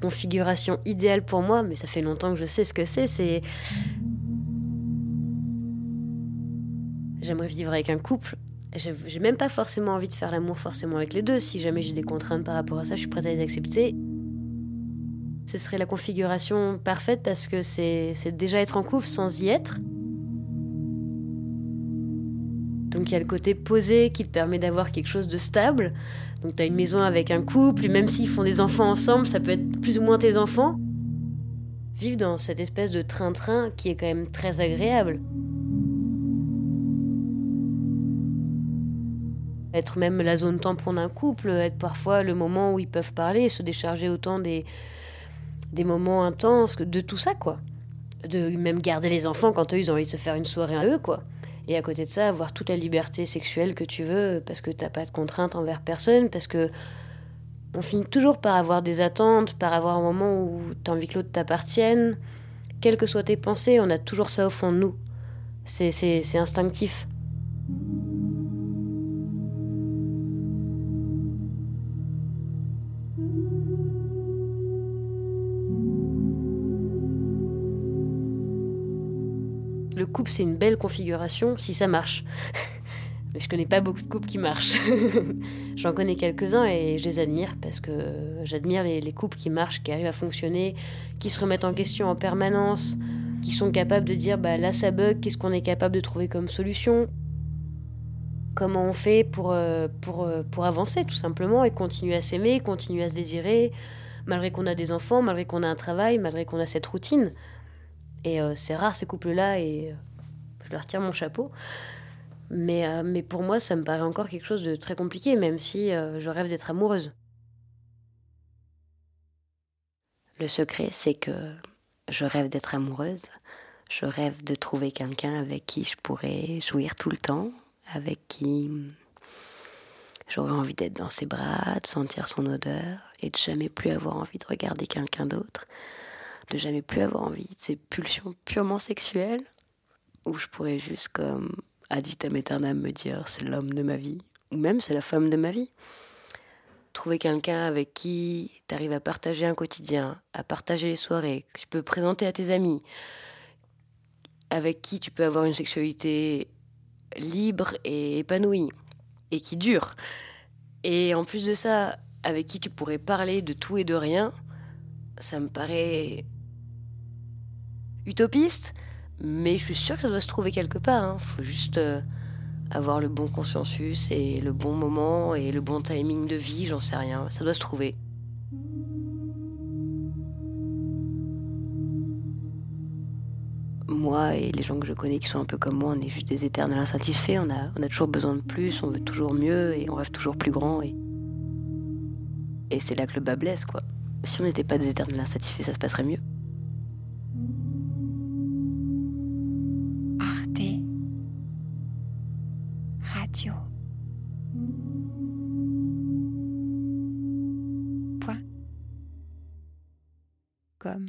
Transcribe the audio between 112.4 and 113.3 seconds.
Mais, euh, mais